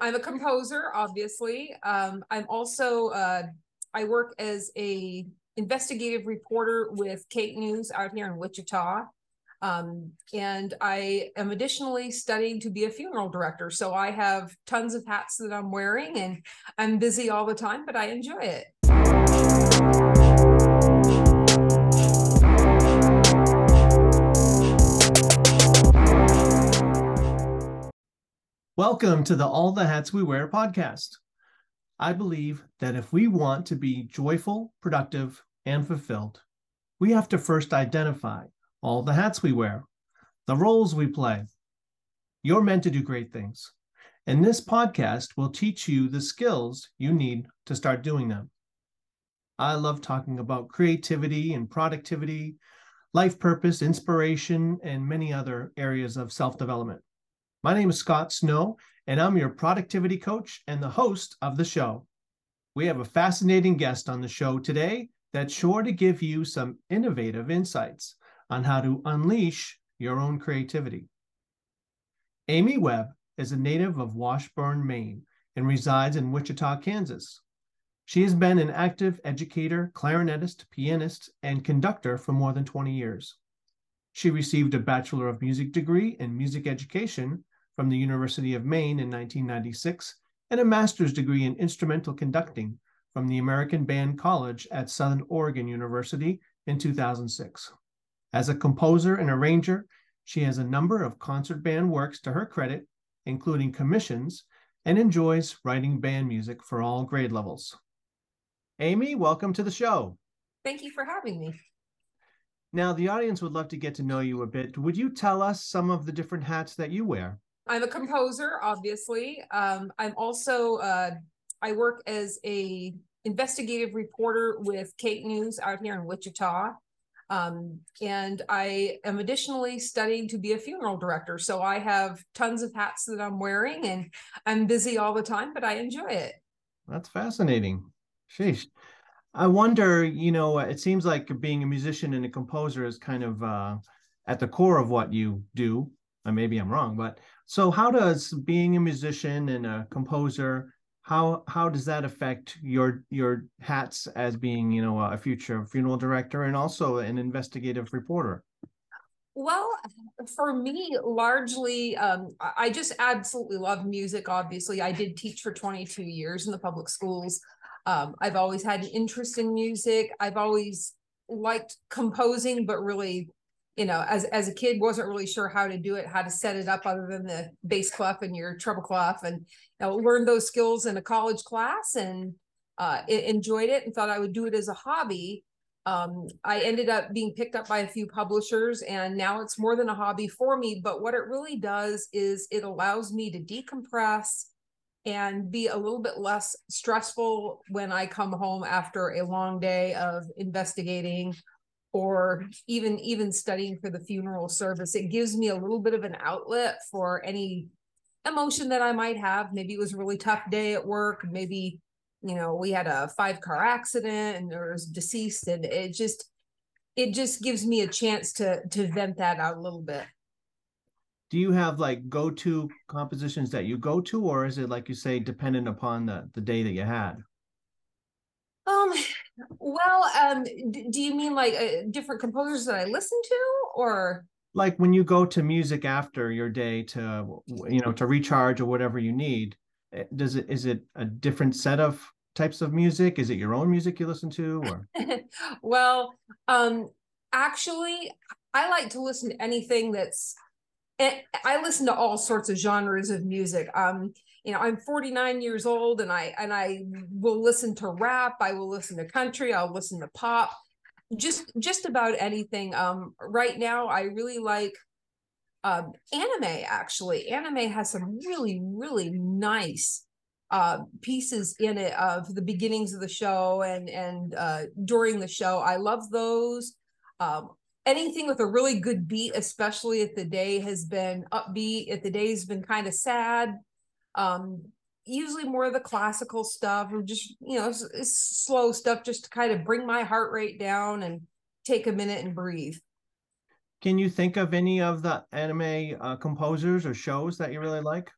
[0.00, 1.74] I'm a composer, obviously.
[1.82, 3.42] Um, I'm also uh,
[3.92, 5.26] I work as a
[5.56, 9.02] investigative reporter with KAKE News out here in Wichita.
[9.62, 13.70] Um, and I am additionally studying to be a funeral director.
[13.70, 16.38] So I have tons of hats that I'm wearing and
[16.78, 18.68] I'm busy all the time, but I enjoy it.
[28.80, 31.18] Welcome to the All the Hats We Wear podcast.
[31.98, 36.40] I believe that if we want to be joyful, productive, and fulfilled,
[36.98, 38.46] we have to first identify
[38.80, 39.84] all the hats we wear,
[40.46, 41.44] the roles we play.
[42.42, 43.70] You're meant to do great things.
[44.26, 48.48] And this podcast will teach you the skills you need to start doing them.
[49.58, 52.56] I love talking about creativity and productivity,
[53.12, 57.02] life purpose, inspiration, and many other areas of self development.
[57.62, 61.64] My name is Scott Snow, and I'm your productivity coach and the host of the
[61.64, 62.06] show.
[62.74, 66.78] We have a fascinating guest on the show today that's sure to give you some
[66.88, 68.16] innovative insights
[68.48, 71.10] on how to unleash your own creativity.
[72.48, 77.42] Amy Webb is a native of Washburn, Maine, and resides in Wichita, Kansas.
[78.06, 83.36] She has been an active educator, clarinetist, pianist, and conductor for more than 20 years.
[84.14, 87.44] She received a Bachelor of Music degree in music education
[87.76, 90.16] from the University of Maine in 1996
[90.50, 92.78] and a master's degree in instrumental conducting
[93.12, 97.72] from the American Band College at Southern Oregon University in 2006.
[98.32, 99.86] As a composer and arranger,
[100.24, 102.86] she has a number of concert band works to her credit,
[103.26, 104.44] including commissions,
[104.84, 107.76] and enjoys writing band music for all grade levels.
[108.78, 110.16] Amy, welcome to the show.
[110.64, 111.54] Thank you for having me.
[112.72, 114.78] Now, the audience would love to get to know you a bit.
[114.78, 117.40] Would you tell us some of the different hats that you wear?
[117.70, 119.44] I'm a composer, obviously.
[119.52, 121.12] Um, I'm also uh,
[121.62, 122.92] I work as a
[123.24, 126.72] investigative reporter with KAKE News out here in Wichita.
[127.30, 131.38] Um, and I am additionally studying to be a funeral director.
[131.38, 134.12] So I have tons of hats that I'm wearing and
[134.46, 136.32] I'm busy all the time, but I enjoy it.
[136.88, 137.84] That's fascinating.
[138.36, 138.66] Sheesh.
[139.32, 143.22] I wonder, you know, it seems like being a musician and a composer is kind
[143.22, 143.76] of uh,
[144.26, 145.88] at the core of what you do.
[146.24, 147.18] Maybe I'm wrong, but
[147.50, 150.72] so how does being a musician and a composer
[151.02, 155.96] how how does that affect your your hats as being you know a future funeral
[155.96, 158.44] director and also an investigative reporter?
[159.34, 159.68] Well,
[160.36, 164.28] for me, largely, um, I just absolutely love music.
[164.28, 167.40] Obviously, I did teach for 22 years in the public schools.
[167.86, 170.12] Um, I've always had an interest in music.
[170.20, 170.92] I've always
[171.28, 173.28] liked composing, but really
[173.80, 176.28] you know, as as a kid, wasn't really sure how to do it, how to
[176.28, 179.46] set it up, other than the bass clef and your treble clef, and you
[179.80, 182.34] know, learned those skills in a college class and
[182.76, 185.44] uh, enjoyed it and thought I would do it as a hobby.
[185.86, 189.76] Um, I ended up being picked up by a few publishers, and now it's more
[189.76, 190.82] than a hobby for me.
[190.84, 194.44] But what it really does is it allows me to decompress
[195.06, 199.94] and be a little bit less stressful when I come home after a long day
[199.94, 201.34] of investigating
[201.92, 206.04] or even even studying for the funeral service it gives me a little bit of
[206.04, 207.66] an outlet for any
[208.26, 209.52] emotion that i might have.
[209.52, 211.26] Maybe it was a really tough day at work.
[211.30, 211.80] Maybe
[212.22, 216.26] you know we had a five car accident and there was deceased and it just
[216.96, 220.04] it just gives me a chance to to vent that out a little bit.
[221.30, 224.94] Do you have like go-to compositions that you go to or is it like you
[224.94, 227.16] say dependent upon the the day that you had?
[228.66, 228.92] Um,
[229.58, 233.38] well, um, do you mean like uh, different composers that I listen to,
[233.74, 234.24] or
[234.54, 238.66] like when you go to music after your day to you know to recharge or
[238.66, 239.56] whatever you need?
[239.92, 242.00] Eh, does it is it a different set of
[242.34, 243.18] types of music?
[243.18, 244.88] Is it your own music you listen to, or?
[245.62, 246.14] well,
[246.48, 246.90] um,
[247.32, 248.12] actually,
[248.54, 250.34] I like to listen to anything that's.
[250.98, 253.68] Eh, I listen to all sorts of genres of music.
[253.74, 254.12] Um,
[254.44, 256.80] you know i'm 49 years old and i and i
[257.10, 260.50] will listen to rap i will listen to country i'll listen to pop.
[261.16, 262.74] Just just about anything.
[262.74, 264.74] Um right now i really like
[265.64, 267.28] um anime actually.
[267.28, 270.06] Anime has some really really nice
[270.50, 275.28] uh pieces in it of the beginnings of the show and and uh during the
[275.28, 275.58] show.
[275.58, 276.76] I love those.
[277.18, 277.50] Um
[277.86, 282.10] anything with a really good beat especially if the day has been upbeat if the
[282.10, 283.54] day's been kind of sad
[284.14, 284.62] um
[285.06, 289.24] usually more of the classical stuff or just you know it's, it's slow stuff just
[289.24, 291.20] to kind of bring my heart rate down and
[291.64, 292.76] take a minute and breathe.
[293.80, 297.80] Can you think of any of the anime uh, composers or shows that you really
[297.80, 298.10] like?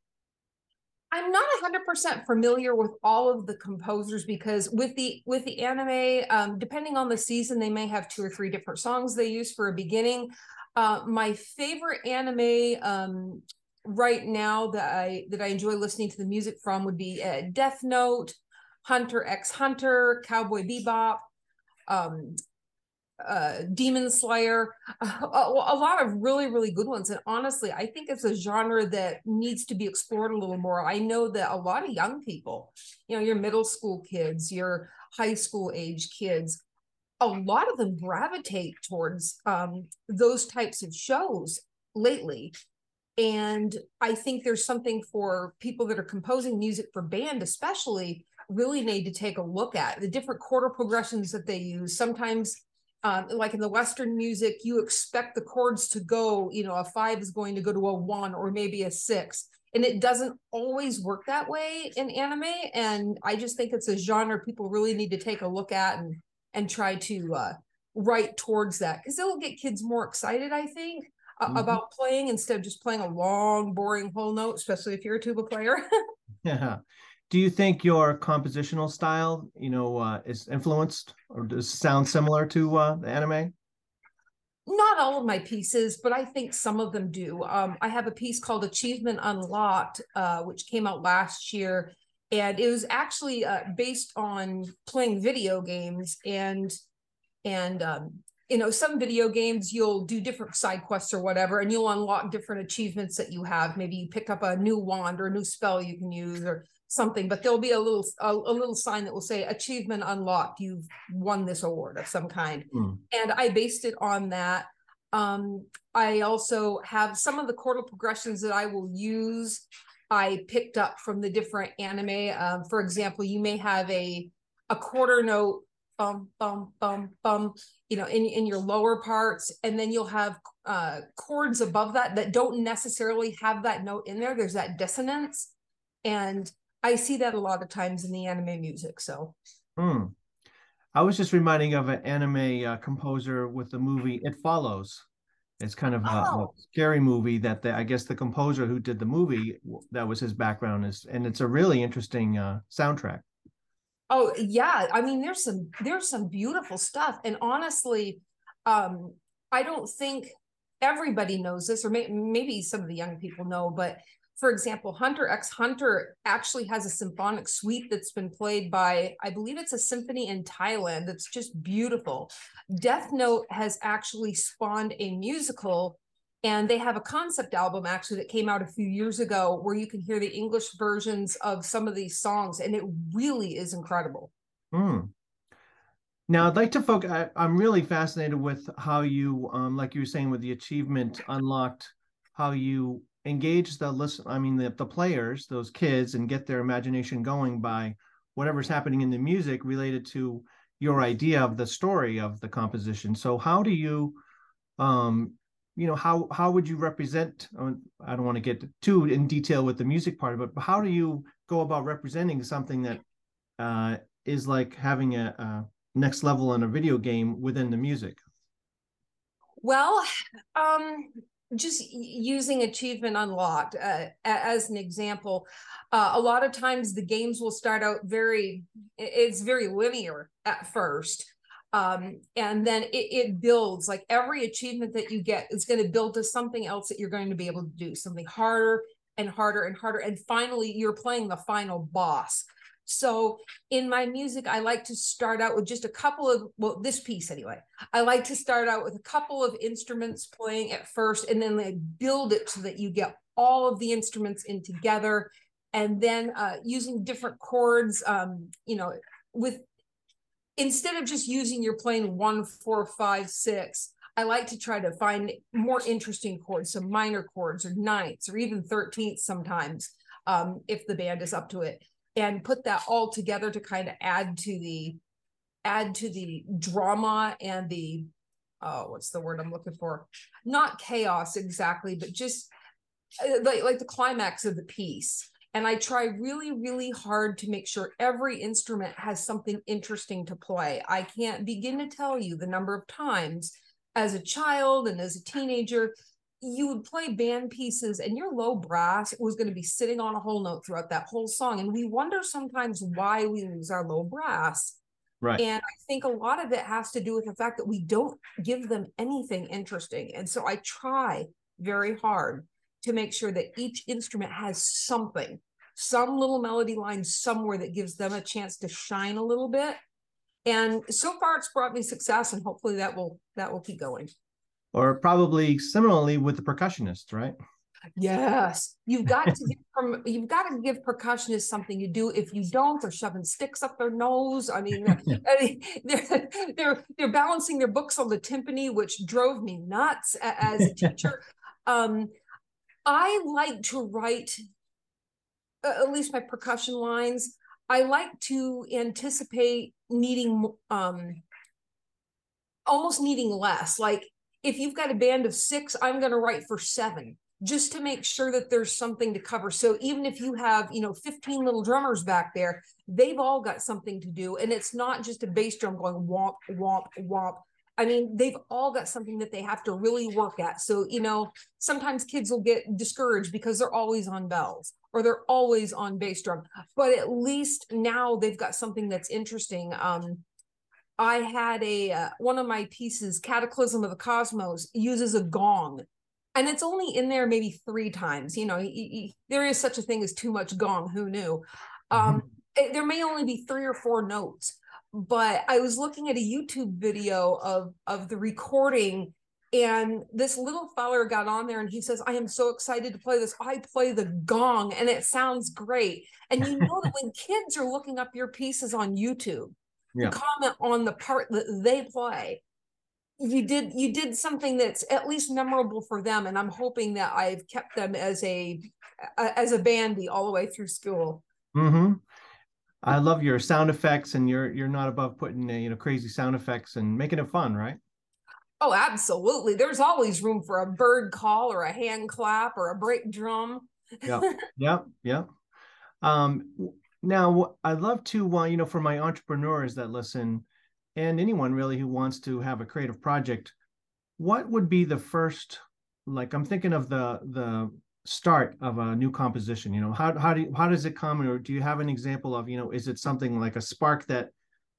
[1.13, 5.61] I'm not a 100% familiar with all of the composers because with the with the
[5.61, 9.27] anime um, depending on the season they may have two or three different songs they
[9.27, 10.31] use for a beginning.
[10.75, 13.43] Uh, my favorite anime um,
[13.85, 17.43] right now that i that i enjoy listening to the music from would be uh,
[17.53, 18.35] death note
[18.83, 21.19] hunter x hunter cowboy bebop
[21.89, 22.37] um,
[23.27, 27.11] uh, Demon Slayer, a, a, lot of really, really good ones.
[27.11, 30.85] And honestly, I think it's a genre that needs to be explored a little more.
[30.85, 32.73] I know that a lot of young people,
[33.09, 36.63] you know, your middle school kids, your high school age kids,
[37.21, 41.61] a lot of them gravitate towards um, those types of shows
[41.95, 42.53] lately.
[43.19, 48.83] And I think there's something for people that are composing music for band, especially, really
[48.83, 51.97] need to take a look at the different chord progressions that they use.
[51.97, 52.57] Sometimes
[53.05, 56.85] um, like in the Western music, you expect the chords to go, you know, a
[56.85, 59.49] five is going to go to a one or maybe a six.
[59.75, 62.45] And it doesn't always work that way in anime.
[62.75, 65.99] And I just think it's a genre people really need to take a look at
[65.99, 66.17] and
[66.55, 67.53] and try to uh,
[67.95, 71.07] write towards that because it'll get kids more excited, I think,
[71.49, 71.59] mm-hmm.
[71.59, 75.21] about playing instead of just playing a long, boring whole note, especially if you're a
[75.21, 75.77] tuba player.
[76.45, 76.79] yeah
[77.33, 82.47] do you think your compositional style you know uh, is influenced or does sound similar
[82.47, 83.53] to uh, the anime
[84.67, 88.07] not all of my pieces but i think some of them do um, i have
[88.07, 91.93] a piece called achievement unlocked uh, which came out last year
[92.31, 96.71] and it was actually uh, based on playing video games and
[97.45, 98.13] and um,
[98.53, 102.31] you know some video games you'll do different side quests or whatever and you'll unlock
[102.31, 105.45] different achievements that you have maybe you pick up a new wand or a new
[105.45, 109.05] spell you can use or something, but there'll be a little a, a, little sign
[109.05, 110.61] that will say achievement unlocked.
[110.61, 112.65] You've won this award of some kind.
[112.75, 112.99] Mm.
[113.15, 114.67] And I based it on that.
[115.13, 115.65] Um,
[115.95, 119.67] I also have some of the chordal progressions that I will use.
[120.11, 122.35] I picked up from the different anime.
[122.39, 124.29] Um, for example, you may have a
[124.69, 125.63] a quarter note
[126.03, 127.53] bum bum bum bum
[127.89, 132.17] you know in in your lower parts and then you'll have uh chords above that
[132.17, 135.53] that don't necessarily have that note in there there's that dissonance
[136.05, 136.51] and
[136.83, 139.01] I see that a lot of times in the anime music.
[139.01, 139.35] So,
[139.79, 140.07] hmm.
[140.95, 145.01] I was just reminding of an anime uh, composer with the movie It Follows.
[145.61, 146.43] It's kind of a, oh.
[146.43, 149.59] a scary movie that the, I guess the composer who did the movie
[149.93, 153.21] that was his background is, and it's a really interesting uh, soundtrack.
[154.15, 158.21] Oh yeah, I mean there's some there's some beautiful stuff, and honestly,
[158.67, 159.15] um,
[159.51, 160.29] I don't think
[160.83, 163.97] everybody knows this, or may, maybe some of the young people know, but
[164.37, 169.31] for example, Hunter X Hunter actually has a symphonic suite that's been played by, I
[169.31, 172.31] believe it's a symphony in Thailand that's just beautiful.
[172.81, 175.99] Death Note has actually spawned a musical,
[176.45, 179.75] and they have a concept album actually that came out a few years ago where
[179.75, 183.75] you can hear the English versions of some of these songs, and it really is
[183.75, 184.31] incredible.
[184.75, 185.11] Mm.
[186.29, 187.11] Now, I'd like to focus.
[187.11, 191.21] I, am really fascinated with how you, um, like you were saying, with the achievement
[191.29, 191.93] unlocked,
[192.33, 196.59] how you engage the listen i mean the, the players those kids and get their
[196.59, 197.95] imagination going by
[198.35, 200.43] whatever's happening in the music related to
[200.81, 204.13] your idea of the story of the composition so how do you
[204.79, 205.33] um
[205.77, 207.71] you know how how would you represent uh,
[208.05, 210.91] i don't want to get too in detail with the music part but how do
[210.91, 213.01] you go about representing something that
[213.59, 215.65] uh is like having a, a
[215.95, 218.19] next level in a video game within the music?
[219.57, 220.03] Well
[220.57, 221.09] um
[221.55, 225.47] just using achievement unlocked uh, as an example
[225.93, 228.63] uh, a lot of times the games will start out very
[228.97, 231.32] it's very linear at first
[231.73, 235.89] um, and then it, it, builds like every achievement that you get is going to
[235.89, 238.83] build to something else that you're going to be able to do something harder
[239.17, 242.45] and harder and harder and finally you're playing the final boss
[242.85, 243.39] so
[243.71, 247.01] in my music, I like to start out with just a couple of, well, this
[247.01, 247.59] piece anyway.
[247.93, 251.57] I like to start out with a couple of instruments playing at first and then
[251.57, 255.31] like build it so that you get all of the instruments in together.
[255.73, 258.93] And then uh, using different chords, um, you know,
[259.33, 259.61] with
[260.63, 264.93] instead of just using your playing one, four, five, six, I like to try to
[264.93, 269.91] find more interesting chords, some minor chords or ninths or even 13ths sometimes,
[270.27, 271.83] um, if the band is up to it
[272.15, 274.97] and put that all together to kind of add to the
[275.65, 278.05] add to the drama and the
[278.63, 280.07] oh what's the word i'm looking for?
[280.45, 282.49] Not chaos exactly but just
[283.25, 287.51] uh, like, like the climax of the piece and i try really really hard to
[287.51, 292.37] make sure every instrument has something interesting to play i can't begin to tell you
[292.37, 293.53] the number of times
[293.95, 295.93] as a child and as a teenager
[296.43, 300.17] you would play band pieces and your low brass was going to be sitting on
[300.17, 301.61] a whole note throughout that whole song.
[301.61, 304.75] And we wonder sometimes why we lose our low brass.
[305.21, 305.41] Right.
[305.41, 307.79] And I think a lot of it has to do with the fact that we
[307.79, 310.17] don't give them anything interesting.
[310.17, 311.27] And so I try
[311.61, 312.45] very hard
[312.83, 315.39] to make sure that each instrument has something,
[315.75, 319.77] some little melody line somewhere that gives them a chance to shine a little bit.
[320.45, 324.09] And so far it's brought me success and hopefully that will that will keep going.
[324.73, 327.35] Or probably similarly with the percussionists, right?
[327.97, 332.11] Yes, you've got to give from you've got to give percussionists something to do.
[332.11, 334.51] If you don't, they're shoving sticks up their nose.
[334.51, 339.43] I mean, I mean they're they're they're balancing their books on the timpani, which drove
[339.43, 341.23] me nuts as a teacher.
[341.67, 342.09] um,
[342.85, 344.37] I like to write,
[345.65, 347.37] at least my percussion lines.
[347.69, 351.23] I like to anticipate needing um
[352.67, 353.79] almost needing less.
[353.79, 354.05] Like
[354.43, 357.81] if you've got a band of six, I'm going to write for seven just to
[357.81, 359.51] make sure that there's something to cover.
[359.51, 363.63] So even if you have, you know, 15 little drummers back there, they've all got
[363.63, 364.37] something to do.
[364.37, 367.37] And it's not just a bass drum going womp, womp, womp.
[367.83, 370.61] I mean, they've all got something that they have to really work at.
[370.61, 375.23] So, you know, sometimes kids will get discouraged because they're always on bells or they're
[375.29, 376.45] always on bass drum.
[376.77, 379.75] But at least now they've got something that's interesting.
[379.81, 380.19] Um,
[380.97, 385.83] I had a uh, one of my pieces, Cataclysm of the Cosmos, uses a gong
[386.35, 389.77] and it's only in there maybe three times you know he, he, there is such
[389.77, 391.43] a thing as too much gong who knew
[391.91, 392.27] um, mm-hmm.
[392.57, 394.59] it, there may only be three or four notes
[394.93, 399.13] but i was looking at a youtube video of of the recording
[399.53, 402.99] and this little feller got on there and he says i am so excited to
[402.99, 407.13] play this i play the gong and it sounds great and you know that when
[407.27, 409.53] kids are looking up your pieces on youtube
[409.95, 410.11] yeah.
[410.11, 412.43] comment on the part that they play
[413.19, 417.13] you did you did something that's at least memorable for them and i'm hoping that
[417.15, 418.61] i've kept them as a
[419.19, 421.23] as a bandy all the way through school
[421.57, 421.93] mm-hmm.
[422.83, 426.35] I love your sound effects and you're you're not above putting you know crazy sound
[426.35, 427.77] effects and making it fun right?
[428.61, 429.55] Oh absolutely.
[429.55, 433.61] There's always room for a bird call or a hand clap or a brake drum.
[434.03, 434.21] Yeah
[434.57, 435.25] yeah yeah
[436.01, 436.73] um
[437.03, 440.45] now i'd love to uh, you know for my entrepreneurs that listen
[440.97, 443.53] and anyone really who wants to have a creative project,
[444.19, 445.61] what would be the first
[446.07, 447.71] like I'm thinking of the the
[448.05, 451.23] start of a new composition, you know, how how do you, how does it come
[451.23, 454.07] or do you have an example of, you know, is it something like a spark
[454.07, 454.31] that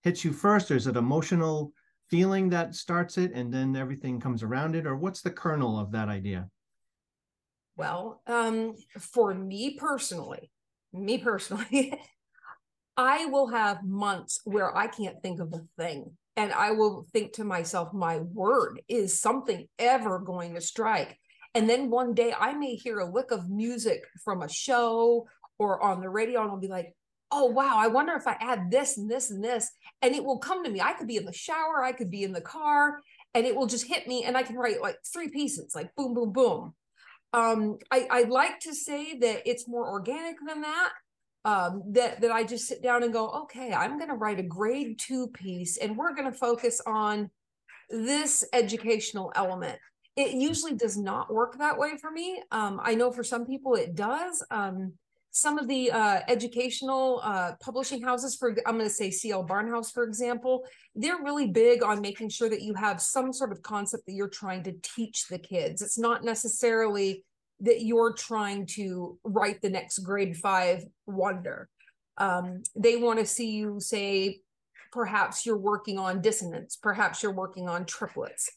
[0.01, 1.73] hits you first or is it emotional
[2.09, 5.91] feeling that starts it and then everything comes around it or what's the kernel of
[5.91, 6.49] that idea?
[7.77, 10.51] Well, um for me personally,
[10.91, 11.99] me personally,
[12.97, 16.17] I will have months where I can't think of a thing.
[16.35, 21.19] And I will think to myself, my word, is something ever going to strike?
[21.55, 25.27] And then one day I may hear a lick of music from a show
[25.59, 26.95] or on the radio, and I'll be like,
[27.31, 29.69] oh, wow, I wonder if I add this and this and this.
[30.01, 30.81] And it will come to me.
[30.81, 32.99] I could be in the shower, I could be in the car,
[33.33, 34.23] and it will just hit me.
[34.23, 36.73] And I can write like three pieces, like boom, boom, boom.
[37.33, 40.91] Um, I, I like to say that it's more organic than that
[41.45, 44.43] um, that that I just sit down and go, okay, I'm going to write a
[44.43, 47.29] grade two piece, and we're going to focus on
[47.89, 49.77] this educational element.
[50.15, 52.41] It usually does not work that way for me.
[52.51, 54.43] Um, I know for some people it does.
[54.51, 54.93] Um,
[55.35, 59.91] some of the uh, educational uh, publishing houses, for I'm going to say CL Barnhouse,
[59.91, 64.05] for example, they're really big on making sure that you have some sort of concept
[64.05, 65.81] that you're trying to teach the kids.
[65.81, 67.25] It's not necessarily
[67.61, 71.67] that you're trying to write the next grade five wonder.
[72.19, 74.41] Um, they want to see you say,
[74.91, 78.51] perhaps you're working on dissonance, perhaps you're working on triplets.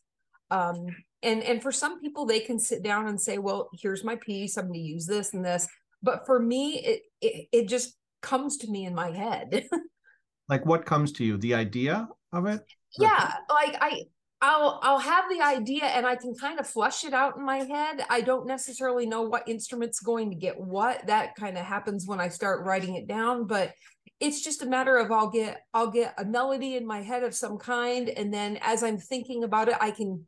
[0.51, 0.89] Um,
[1.23, 4.57] and and for some people, they can sit down and say, well, here's my piece.
[4.57, 5.67] I'm going to use this and this.
[6.03, 9.67] But for me, it it, it just comes to me in my head.
[10.49, 11.37] like what comes to you?
[11.39, 12.61] The idea of it?
[12.99, 14.03] Yeah, like I
[14.43, 17.59] I'll I'll have the idea and I can kind of flush it out in my
[17.59, 18.05] head.
[18.11, 21.07] I don't necessarily know what instrument's going to get what.
[21.07, 23.73] That kind of happens when I start writing it down, but
[24.21, 27.35] it's just a matter of I'll get I'll get a melody in my head of
[27.35, 30.25] some kind and then as I'm thinking about it, I can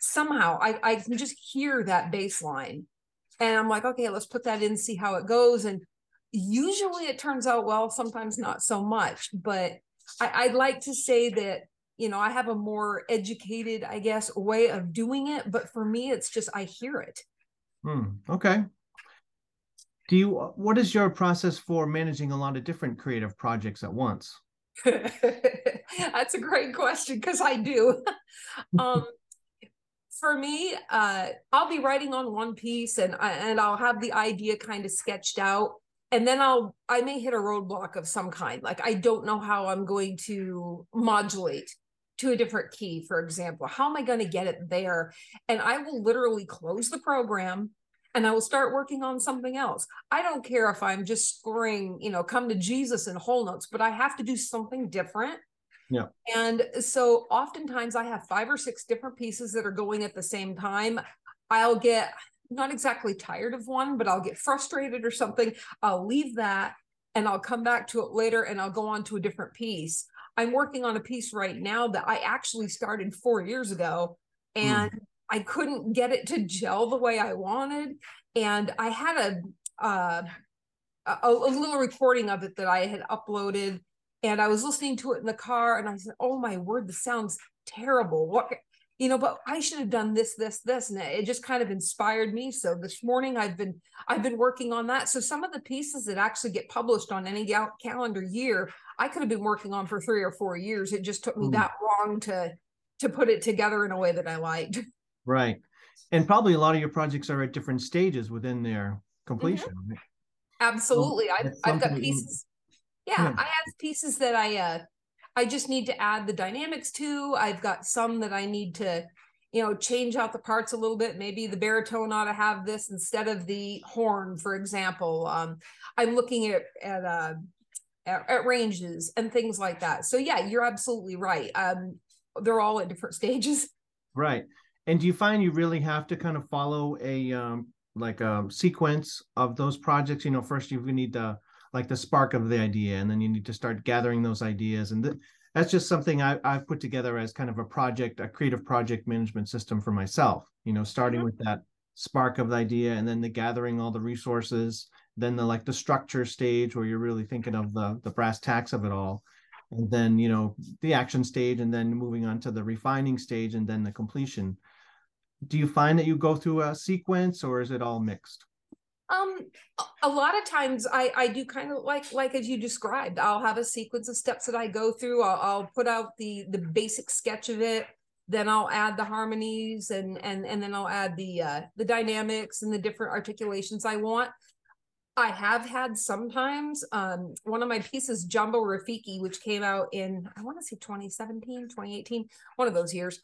[0.00, 2.86] somehow I, I can just hear that bass line.
[3.38, 5.64] And I'm like, okay, let's put that in, see how it goes.
[5.64, 5.82] And
[6.32, 9.30] usually it turns out well, sometimes not so much.
[9.32, 9.78] But
[10.20, 11.62] I, I'd like to say that
[12.00, 15.84] you know i have a more educated i guess way of doing it but for
[15.84, 17.20] me it's just i hear it
[17.84, 18.04] hmm.
[18.28, 18.64] okay
[20.08, 23.92] do you what is your process for managing a lot of different creative projects at
[23.92, 24.34] once
[24.84, 28.02] that's a great question because i do
[28.78, 29.04] um
[30.20, 34.12] for me, uh, I'll be writing on one piece and I, and I'll have the
[34.12, 35.72] idea kind of sketched out,
[36.12, 38.62] and then I'll I may hit a roadblock of some kind.
[38.62, 41.70] Like I don't know how I'm going to modulate
[42.18, 43.66] to a different key, for example.
[43.66, 45.12] How am I going to get it there?
[45.48, 47.70] And I will literally close the program
[48.14, 49.86] and I will start working on something else.
[50.10, 53.68] I don't care if I'm just scoring, you know, come to Jesus in whole notes,
[53.70, 55.38] but I have to do something different
[55.90, 56.06] yeah.
[56.34, 60.22] And so oftentimes I have five or six different pieces that are going at the
[60.22, 61.00] same time.
[61.50, 62.14] I'll get
[62.48, 65.52] not exactly tired of one, but I'll get frustrated or something.
[65.82, 66.74] I'll leave that
[67.14, 70.06] and I'll come back to it later and I'll go on to a different piece.
[70.36, 74.16] I'm working on a piece right now that I actually started four years ago
[74.56, 74.62] hmm.
[74.62, 74.98] and mm.
[75.28, 77.96] I couldn't get it to gel the way I wanted.
[78.36, 80.22] And I had a, uh,
[81.06, 83.80] a, a little recording of it that I had uploaded
[84.22, 86.88] and I was listening to it in the car and I said, Oh my word,
[86.88, 88.28] this sounds terrible.
[88.28, 88.52] What
[88.98, 90.90] you know, but I should have done this, this, this.
[90.90, 92.52] And it just kind of inspired me.
[92.52, 95.08] So this morning I've been I've been working on that.
[95.08, 97.50] So some of the pieces that actually get published on any
[97.82, 100.92] calendar year, I could have been working on for three or four years.
[100.92, 101.52] It just took me mm.
[101.52, 102.52] that long to
[102.98, 104.78] to put it together in a way that I liked.
[105.26, 105.58] Right.
[106.12, 109.68] And probably a lot of your projects are at different stages within their completion.
[109.68, 109.92] Mm-hmm.
[110.60, 111.26] Absolutely.
[111.26, 112.46] So I've, I've got pieces
[113.10, 114.78] yeah, yeah, I have pieces that I uh
[115.36, 117.34] I just need to add the dynamics to.
[117.38, 119.06] I've got some that I need to,
[119.52, 121.18] you know, change out the parts a little bit.
[121.18, 125.26] Maybe the baritone ought to have this instead of the horn, for example.
[125.26, 125.58] Um,
[125.96, 127.34] I'm looking at at uh
[128.06, 130.04] at, at ranges and things like that.
[130.04, 131.50] So yeah, you're absolutely right.
[131.54, 131.98] Um,
[132.42, 133.68] they're all at different stages.
[134.14, 134.44] Right.
[134.86, 138.46] And do you find you really have to kind of follow a um like a
[138.50, 140.24] sequence of those projects?
[140.24, 141.38] You know, first you need to
[141.72, 144.92] like the spark of the idea and then you need to start gathering those ideas
[144.92, 145.16] and th-
[145.54, 149.06] that's just something I, have put together as kind of a project a creative project
[149.06, 151.26] management system for myself you know starting mm-hmm.
[151.26, 151.62] with that
[151.94, 155.72] spark of the idea and then the gathering all the resources then the like the
[155.72, 159.22] structure stage where you're really thinking of the the brass tacks of it all
[159.72, 163.54] and then you know the action stage and then moving on to the refining stage
[163.54, 164.56] and then the completion
[165.46, 168.44] do you find that you go through a sequence or is it all mixed
[169.10, 169.38] um,
[170.02, 173.18] a lot of times I I do kind of like like as you described.
[173.18, 175.22] I'll have a sequence of steps that I go through.
[175.22, 177.86] I'll, I'll put out the the basic sketch of it.
[178.28, 182.62] Then I'll add the harmonies and and and then I'll add the uh, the dynamics
[182.62, 184.30] and the different articulations I want.
[185.16, 190.26] I have had sometimes um, one of my pieces, Jambo Rafiki, which came out in,
[190.36, 193.20] I want to say 2017, 2018, one of those years.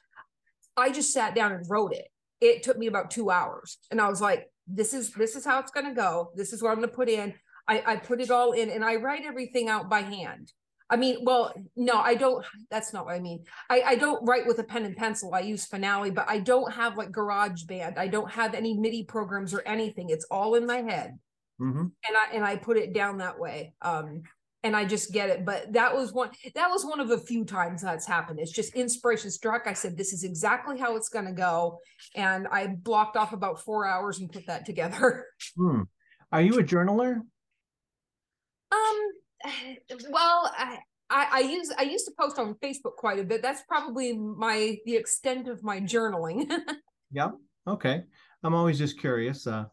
[0.77, 2.09] I just sat down and wrote it.
[2.41, 3.79] It took me about two hours.
[3.91, 6.31] And I was like, this is this is how it's going to go.
[6.35, 7.35] This is what i'm going to put in
[7.69, 10.53] I, I put it all in and i write everything out by hand.
[10.89, 13.45] I mean well no i don't that's not what i mean.
[13.71, 15.35] I, I don't write with a pen and pencil.
[15.35, 19.55] I use finale but i don't have like GarageBand i don't have any midi programs
[19.55, 20.11] or anything.
[20.11, 21.19] It's all in my head.
[21.59, 21.81] Mm-hmm.
[21.81, 23.73] and i and i put it down that way.
[23.81, 24.23] Um
[24.67, 25.45] and I just get it.
[25.45, 28.41] But that was one that was one of the few times that's happened.
[28.41, 29.67] It's just inspiration struck.
[29.67, 31.79] I said, this is exactly how it's gonna go.
[32.17, 35.27] And I blocked off about four hours and put that together.
[35.57, 35.83] Hmm.
[36.33, 37.21] Are you a journaler?
[38.73, 39.11] Um
[40.11, 43.43] well I, I, I use I used to post on Facebook quite a bit.
[43.43, 46.51] That's probably my the extent of my journaling.
[47.13, 47.31] yeah.
[47.67, 48.03] Okay.
[48.43, 49.47] I'm always just curious.
[49.47, 49.67] Uh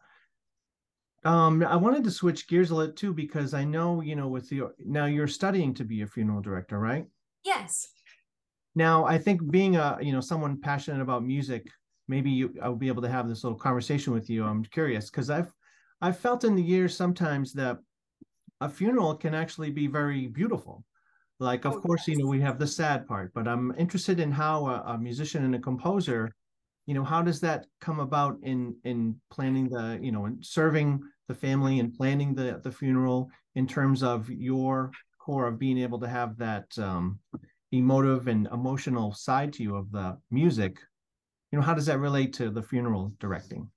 [1.24, 4.48] um, I wanted to switch gears a little too because I know, you know, with
[4.48, 7.06] the now you're studying to be a funeral director, right?
[7.44, 7.88] Yes.
[8.74, 11.68] Now, I think being a, you know, someone passionate about music,
[12.08, 14.44] maybe you I'll be able to have this little conversation with you.
[14.44, 15.52] I'm curious because I've
[16.00, 17.78] I've felt in the years sometimes that
[18.60, 20.84] a funeral can actually be very beautiful.
[21.40, 22.16] Like, of oh, course, yes.
[22.16, 25.44] you know, we have the sad part, but I'm interested in how a, a musician
[25.44, 26.34] and a composer
[26.86, 31.00] you know how does that come about in in planning the you know in serving
[31.28, 35.98] the family and planning the the funeral in terms of your core of being able
[35.98, 37.18] to have that um,
[37.72, 40.78] emotive and emotional side to you of the music?
[41.50, 43.70] You know how does that relate to the funeral directing?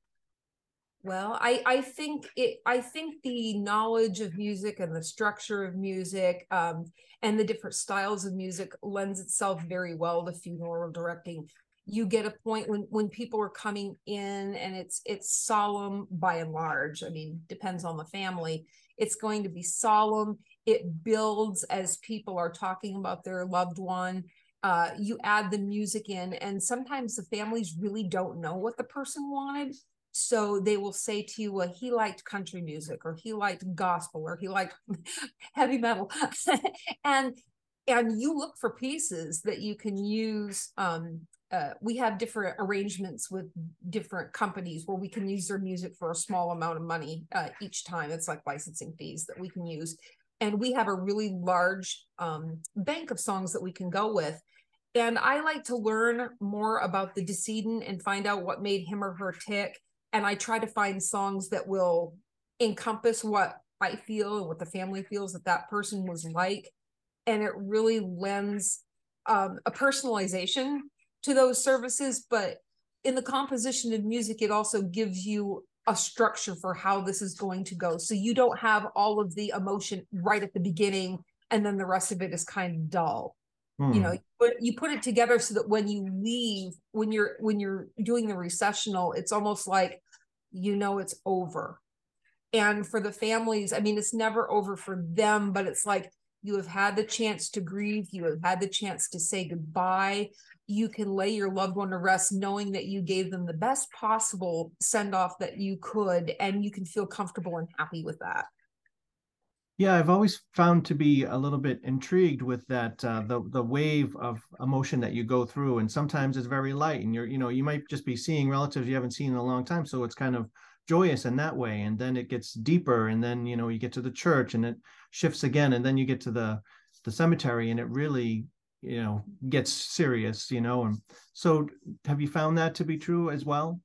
[1.04, 5.76] Well i i think it i think the knowledge of music and the structure of
[5.76, 6.86] music um,
[7.22, 11.48] and the different styles of music lends itself very well to funeral directing
[11.90, 16.36] you get a point when when people are coming in and it's it's solemn by
[16.36, 17.02] and large.
[17.02, 18.66] I mean depends on the family.
[18.98, 20.38] It's going to be solemn.
[20.66, 24.26] It builds as people are talking about their loved one.
[24.64, 28.84] Uh, you add the music in and sometimes the families really don't know what the
[28.84, 29.74] person wanted.
[30.12, 34.24] So they will say to you well he liked country music or he liked gospel
[34.26, 34.76] or he liked
[35.54, 36.12] heavy metal.
[37.06, 37.38] And
[37.88, 43.32] and you look for pieces that you can use um, uh, we have different arrangements
[43.32, 43.46] with
[43.90, 47.50] different companies where we can use their music for a small amount of money uh,
[47.62, 48.12] each time.
[48.12, 49.98] It's like licensing fees that we can use.
[50.42, 54.40] And we have a really large um, bank of songs that we can go with.
[54.94, 59.04] And I like to learn more about the decedent and find out what made him
[59.04, 59.80] or her tick.
[60.12, 62.16] And I try to find songs that will
[62.60, 66.70] encompass what I feel and what the family feels that that person was like.
[67.26, 68.84] And it really lends
[69.28, 70.80] um, a personalization
[71.28, 72.26] to those services.
[72.30, 72.58] But
[73.04, 77.36] in the composition of music, it also gives you a structure for how this is
[77.36, 77.98] going to go.
[77.98, 81.86] So you don't have all of the emotion right at the beginning and then the
[81.86, 83.36] rest of it is kind of dull.
[83.80, 83.94] Hmm.
[83.94, 87.60] You know, but you put it together so that when you leave, when you're when
[87.60, 90.02] you're doing the recessional, it's almost like
[90.52, 91.80] you know it's over.
[92.54, 96.12] And for the families, I mean, it's never over for them, but it's like
[96.44, 100.30] you have had the chance to grieve, you have had the chance to say goodbye.
[100.68, 103.92] You can lay your loved one to rest knowing that you gave them the best
[103.92, 108.46] possible send off that you could, and you can feel comfortable and happy with that.
[109.78, 113.62] Yeah, I've always found to be a little bit intrigued with that uh, the the
[113.62, 117.38] wave of emotion that you go through, and sometimes it's very light, and you're you
[117.38, 120.04] know you might just be seeing relatives you haven't seen in a long time, so
[120.04, 120.50] it's kind of
[120.88, 123.94] joyous in that way, and then it gets deeper, and then you know you get
[123.94, 124.76] to the church, and it
[125.12, 126.62] shifts again, and then you get to the
[127.04, 128.46] the cemetery, and it really
[128.82, 131.02] you know gets serious, you know, and
[131.34, 131.68] so
[132.06, 133.80] have you found that to be true as well?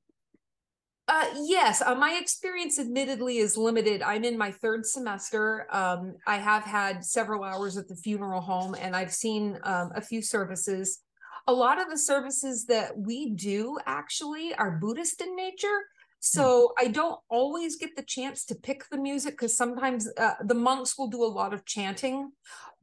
[1.07, 4.01] Uh, yes, uh, my experience admittedly is limited.
[4.01, 5.67] I'm in my third semester.
[5.69, 10.01] Um, I have had several hours at the funeral home and I've seen um, a
[10.01, 11.01] few services.
[11.45, 15.81] A lot of the services that we do actually are Buddhist in nature.
[16.25, 20.55] So I don't always get the chance to pick the music because sometimes uh, the
[20.55, 22.31] monks will do a lot of chanting,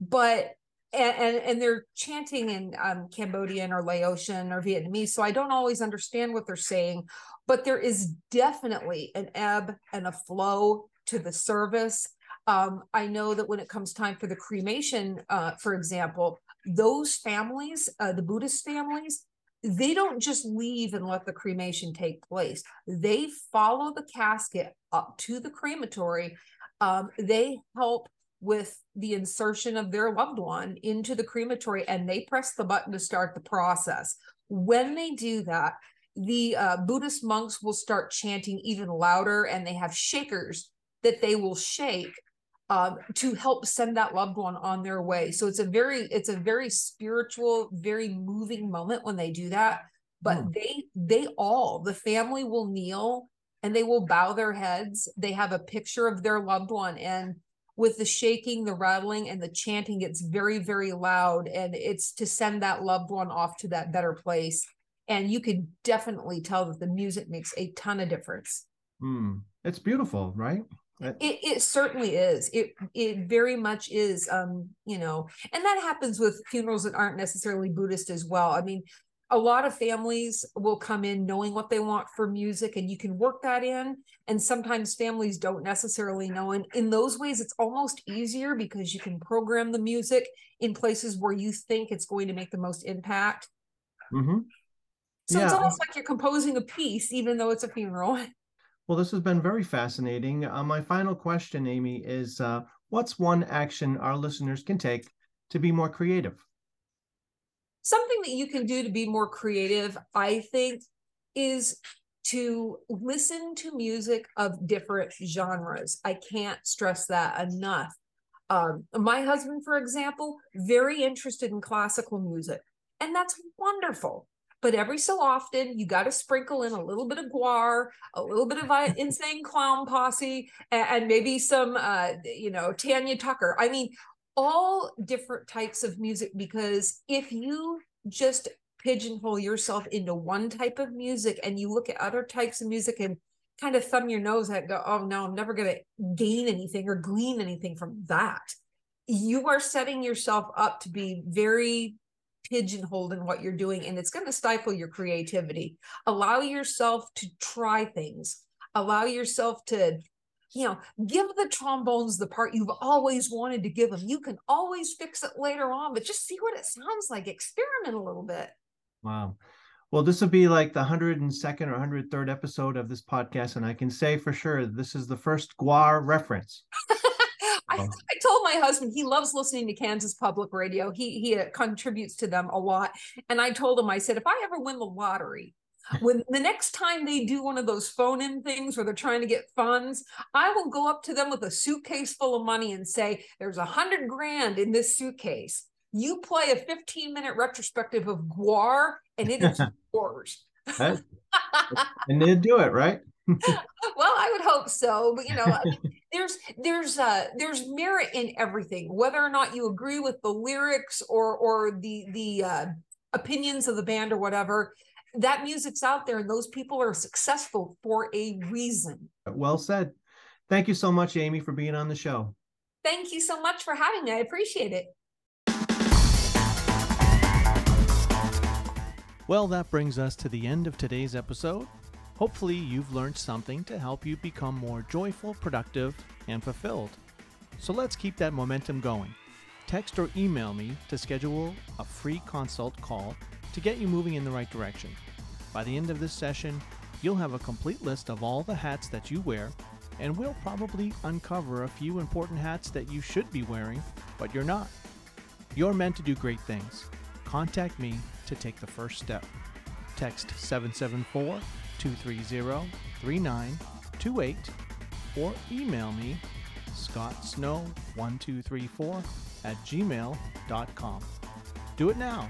[0.00, 0.52] but
[0.92, 5.52] and, and, and they're chanting in um, Cambodian or Laotian or Vietnamese, so I don't
[5.52, 7.06] always understand what they're saying
[7.50, 12.06] but there is definitely an ebb and a flow to the service.
[12.46, 17.16] Um, I know that when it comes time for the cremation, uh, for example, those
[17.16, 19.24] families, uh, the Buddhist families,
[19.62, 22.62] they don't just leave and let the cremation take place.
[22.86, 26.36] They follow the casket up to the crematory.
[26.80, 28.08] Um, they help
[28.40, 32.92] with the insertion of their loved one into the crematory and they press the button
[32.92, 34.16] to start the process.
[34.48, 35.74] When they do that,
[36.16, 40.70] the uh, Buddhist monks will start chanting even louder, and they have shakers
[41.02, 42.12] that they will shake
[42.70, 45.32] um, to help send that loved one on their way.
[45.32, 49.82] So it's a very it's a very spiritual, very moving moment when they do that.
[50.22, 50.54] But mm.
[50.54, 53.28] they they all the family will kneel
[53.62, 55.08] and they will bow their heads.
[55.16, 57.36] They have a picture of their loved one and
[57.76, 61.48] with the shaking, the rattling, and the chanting, it's very, very loud.
[61.48, 64.66] And it's to send that loved one off to that better place
[65.10, 68.66] and you could definitely tell that the music makes a ton of difference.
[69.02, 70.62] Mm, it's beautiful, right?
[71.00, 72.50] It, it certainly is.
[72.52, 74.28] It it very much is.
[74.30, 78.50] Um, you know, and that happens with funerals that aren't necessarily Buddhist as well.
[78.50, 78.82] I mean,
[79.30, 82.98] a lot of families will come in knowing what they want for music and you
[82.98, 87.54] can work that in and sometimes families don't necessarily know and in those ways it's
[87.56, 90.26] almost easier because you can program the music
[90.58, 93.46] in places where you think it's going to make the most impact
[94.12, 94.38] mm-hmm.
[95.30, 95.44] So yeah.
[95.44, 98.18] it's almost like you're composing a piece, even though it's a funeral.
[98.90, 100.44] Well, this has been very fascinating.
[100.44, 105.08] Uh, my final question, Amy, is uh, what's one action our listeners can take
[105.50, 106.44] to be more creative?
[107.82, 110.82] Something that you can do to be more creative, I think,
[111.36, 111.78] is
[112.30, 116.00] to listen to music of different genres.
[116.04, 117.94] I can't stress that enough.
[118.48, 122.60] Um, my husband, for example, very interested in classical music,
[122.98, 124.26] and that's wonderful
[124.62, 128.22] but every so often you got to sprinkle in a little bit of GWAR, a
[128.22, 133.16] little bit of uh, insane clown posse, and, and maybe some, uh, you know, Tanya
[133.16, 133.56] Tucker.
[133.58, 133.90] I mean,
[134.36, 138.48] all different types of music because if you just
[138.82, 143.00] pigeonhole yourself into one type of music and you look at other types of music
[143.00, 143.16] and
[143.60, 146.88] kind of thumb your nose at go, oh no, I'm never going to gain anything
[146.88, 148.40] or glean anything from that.
[149.06, 151.96] You are setting yourself up to be very
[152.50, 155.76] pigeonholed in what you're doing and it's going to stifle your creativity.
[156.06, 158.42] Allow yourself to try things.
[158.74, 159.98] Allow yourself to
[160.52, 164.36] you know give the trombones the part you've always wanted to give them you can
[164.48, 167.28] always fix it later on but just see what it sounds like.
[167.28, 168.50] Experiment a little bit.
[169.02, 169.36] Wow.
[169.92, 173.74] Well this will be like the 102nd or 103rd episode of this podcast and i
[173.74, 176.64] can say for sure this is the first GWAR reference
[177.70, 177.82] I, Oh.
[178.10, 180.90] I told my husband he loves listening to Kansas Public Radio.
[180.90, 182.90] He he uh, contributes to them a lot,
[183.28, 185.54] and I told him I said if I ever win the lottery,
[186.00, 189.20] when the next time they do one of those phone in things where they're trying
[189.22, 190.04] to get funds,
[190.34, 193.58] I will go up to them with a suitcase full of money and say, "There's
[193.58, 195.66] a hundred grand in this suitcase.
[195.92, 199.60] You play a 15 minute retrospective of GWAR, and it is
[199.94, 200.44] yours."
[202.08, 203.00] And they'd do it, right?
[203.96, 205.78] well i would hope so but you know I mean,
[206.12, 211.02] there's there's uh there's merit in everything whether or not you agree with the lyrics
[211.08, 212.66] or or the the uh
[213.12, 214.74] opinions of the band or whatever
[215.14, 219.92] that music's out there and those people are successful for a reason Well said.
[220.48, 222.34] Thank you so much, Amy, for being on the show.
[222.84, 224.86] thank you so much for having me i appreciate it
[229.28, 231.68] Well, that brings us to the end of today's episode.
[232.20, 235.94] Hopefully, you've learned something to help you become more joyful, productive,
[236.28, 236.90] and fulfilled.
[237.58, 239.14] So let's keep that momentum going.
[239.66, 243.16] Text or email me to schedule a free consult call
[243.54, 244.90] to get you moving in the right direction.
[245.54, 246.60] By the end of this session,
[247.00, 249.50] you'll have a complete list of all the hats that you wear,
[249.98, 253.82] and we'll probably uncover a few important hats that you should be wearing,
[254.18, 254.68] but you're not.
[255.54, 256.84] You're meant to do great things.
[257.24, 257.94] Contact me
[258.26, 259.24] to take the first step.
[259.96, 261.40] Text 774
[261.80, 264.36] 230 3928
[265.16, 266.18] or email me
[266.72, 269.02] scottsnow1234
[269.44, 271.00] at gmail.com.
[271.76, 272.28] Do it now.